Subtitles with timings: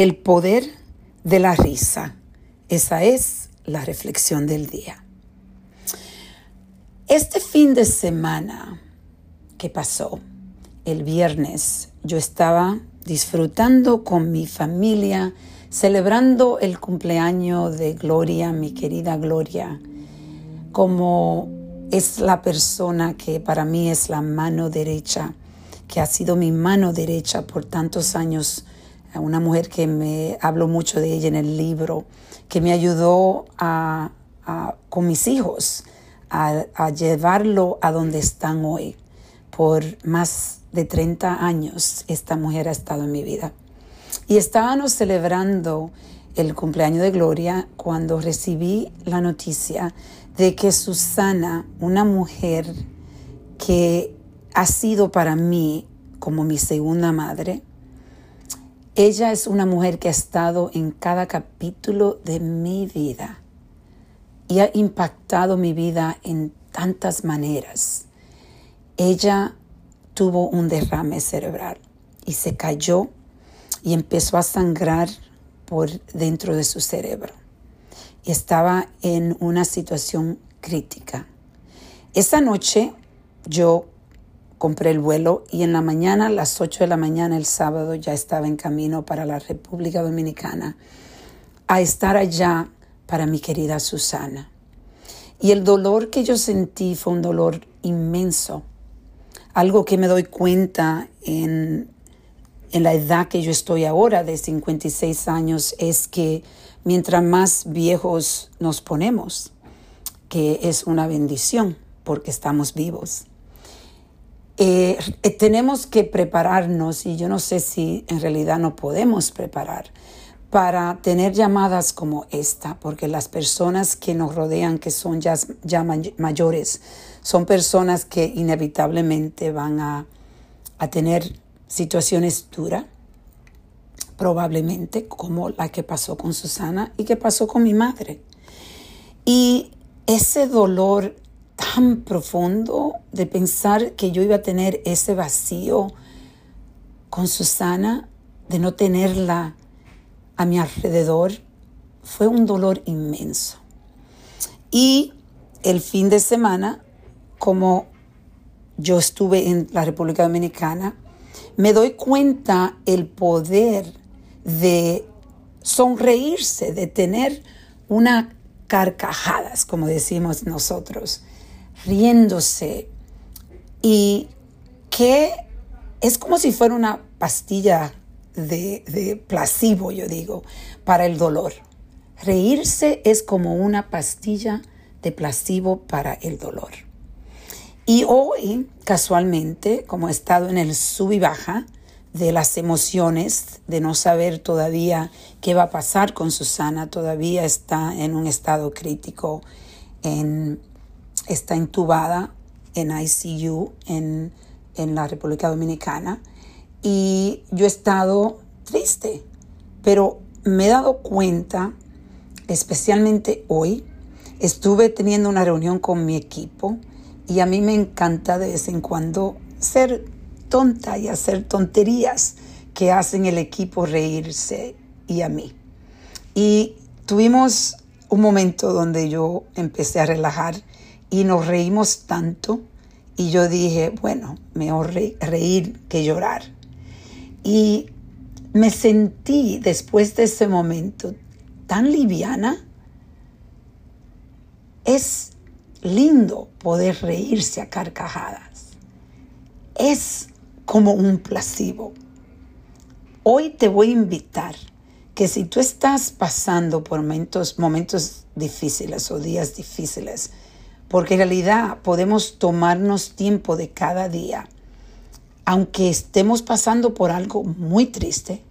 [0.00, 0.64] El poder
[1.24, 2.16] de la risa.
[2.70, 5.04] Esa es la reflexión del día.
[7.06, 8.80] Este fin de semana
[9.58, 10.18] que pasó,
[10.86, 15.34] el viernes, yo estaba disfrutando con mi familia,
[15.68, 19.82] celebrando el cumpleaños de Gloria, mi querida Gloria,
[20.72, 21.50] como
[21.90, 25.34] es la persona que para mí es la mano derecha,
[25.88, 28.64] que ha sido mi mano derecha por tantos años,
[29.18, 32.04] una mujer que me hablo mucho de ella en el libro,
[32.48, 34.10] que me ayudó a,
[34.88, 35.84] con mis hijos
[36.28, 38.96] a, a llevarlo a donde están hoy.
[39.56, 43.52] Por más de 30 años esta mujer ha estado en mi vida.
[44.28, 45.90] Y estábamos celebrando
[46.36, 49.92] el cumpleaños de Gloria cuando recibí la noticia
[50.36, 52.72] de que Susana, una mujer
[53.58, 54.16] que
[54.54, 55.86] ha sido para mí
[56.18, 57.62] como mi segunda madre,
[59.06, 63.40] ella es una mujer que ha estado en cada capítulo de mi vida
[64.46, 68.04] y ha impactado mi vida en tantas maneras.
[68.98, 69.54] Ella
[70.12, 71.78] tuvo un derrame cerebral
[72.26, 73.08] y se cayó
[73.82, 75.08] y empezó a sangrar
[75.64, 77.32] por dentro de su cerebro.
[78.22, 81.26] Y estaba en una situación crítica.
[82.12, 82.92] Esa noche
[83.46, 83.86] yo
[84.60, 87.94] compré el vuelo y en la mañana, a las 8 de la mañana, el sábado,
[87.94, 90.76] ya estaba en camino para la República Dominicana
[91.66, 92.68] a estar allá
[93.06, 94.50] para mi querida Susana.
[95.40, 98.62] Y el dolor que yo sentí fue un dolor inmenso.
[99.54, 101.88] Algo que me doy cuenta en,
[102.70, 106.44] en la edad que yo estoy ahora, de 56 años, es que
[106.84, 109.54] mientras más viejos nos ponemos,
[110.28, 113.24] que es una bendición porque estamos vivos.
[114.62, 119.86] Eh, eh, tenemos que prepararnos y yo no sé si en realidad no podemos preparar
[120.50, 125.82] para tener llamadas como esta, porque las personas que nos rodean, que son ya, ya
[126.18, 126.82] mayores,
[127.22, 130.06] son personas que inevitablemente van a,
[130.76, 132.84] a tener situaciones duras,
[134.18, 138.20] probablemente como la que pasó con Susana y que pasó con mi madre.
[139.24, 139.70] Y
[140.06, 141.14] ese dolor
[141.60, 145.92] tan profundo de pensar que yo iba a tener ese vacío
[147.10, 148.08] con Susana,
[148.48, 149.54] de no tenerla
[150.36, 151.32] a mi alrededor,
[152.02, 153.58] fue un dolor inmenso.
[154.70, 155.12] Y
[155.62, 156.82] el fin de semana,
[157.38, 157.86] como
[158.76, 160.96] yo estuve en la República Dominicana,
[161.56, 163.92] me doy cuenta el poder
[164.44, 165.06] de
[165.62, 167.42] sonreírse, de tener
[167.88, 168.34] una
[168.66, 171.22] carcajadas, como decimos nosotros,
[171.86, 172.88] riéndose
[173.82, 174.28] y
[174.90, 175.32] que
[176.00, 177.92] es como si fuera una pastilla
[178.34, 180.42] de, de placebo, yo digo,
[180.84, 181.52] para el dolor.
[182.22, 184.62] Reírse es como una pastilla
[185.02, 186.70] de placebo para el dolor.
[187.86, 191.66] Y hoy, casualmente, como he estado en el sub y baja
[192.12, 195.10] de las emociones, de no saber todavía
[195.40, 199.42] qué va a pasar con Susana, todavía está en un estado crítico,
[201.26, 202.32] está intubada
[202.74, 204.32] en ICU en,
[204.76, 206.22] en la República Dominicana.
[206.82, 209.22] Y yo he estado triste,
[209.82, 211.74] pero me he dado cuenta,
[212.48, 213.84] especialmente hoy,
[214.38, 216.78] estuve teniendo una reunión con mi equipo
[217.28, 220.04] y a mí me encanta de vez en cuando ser
[220.48, 222.36] tonta y hacer tonterías
[222.74, 224.74] que hacen el equipo reírse
[225.06, 225.52] y a mí.
[226.34, 226.76] Y
[227.06, 227.76] tuvimos
[228.08, 230.56] un momento donde yo empecé a relajar
[231.10, 232.60] y nos reímos tanto
[233.16, 236.42] y yo dije, bueno, mejor reír que llorar.
[237.42, 237.90] Y
[238.52, 241.14] me sentí después de ese momento
[241.66, 242.64] tan liviana.
[244.84, 245.32] Es
[245.82, 248.68] lindo poder reírse a carcajadas.
[249.76, 250.28] Es
[250.64, 251.92] como un placebo.
[253.22, 254.54] Hoy te voy a invitar
[255.14, 260.30] que si tú estás pasando por momentos, momentos difíciles o días difíciles,
[260.90, 264.48] porque en realidad podemos tomarnos tiempo de cada día,
[265.44, 268.42] aunque estemos pasando por algo muy triste,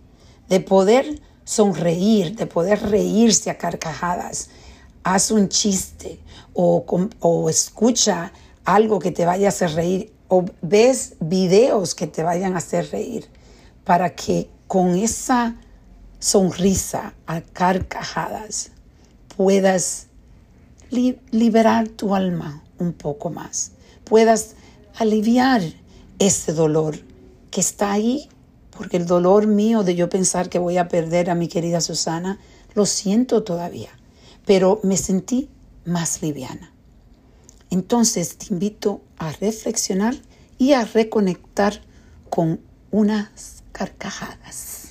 [0.47, 4.51] de poder sonreír, de poder reírse a carcajadas,
[5.03, 6.17] haz un chiste
[6.53, 6.85] o,
[7.19, 8.31] o escucha
[8.63, 12.89] algo que te vaya a hacer reír o ves videos que te vayan a hacer
[12.89, 13.27] reír
[13.83, 15.57] para que con esa
[16.19, 18.71] sonrisa a carcajadas
[19.35, 20.08] puedas
[20.89, 23.71] liberar tu alma un poco más,
[24.03, 24.55] puedas
[24.95, 25.61] aliviar
[26.19, 26.99] ese dolor
[27.51, 28.29] que está ahí
[28.79, 32.39] porque el dolor mío de yo pensar que voy a perder a mi querida Susana,
[32.75, 33.89] lo siento todavía,
[34.45, 35.49] pero me sentí
[35.83, 36.71] más liviana.
[37.69, 40.15] Entonces te invito a reflexionar
[40.57, 41.81] y a reconectar
[42.29, 44.88] con unas carcajadas.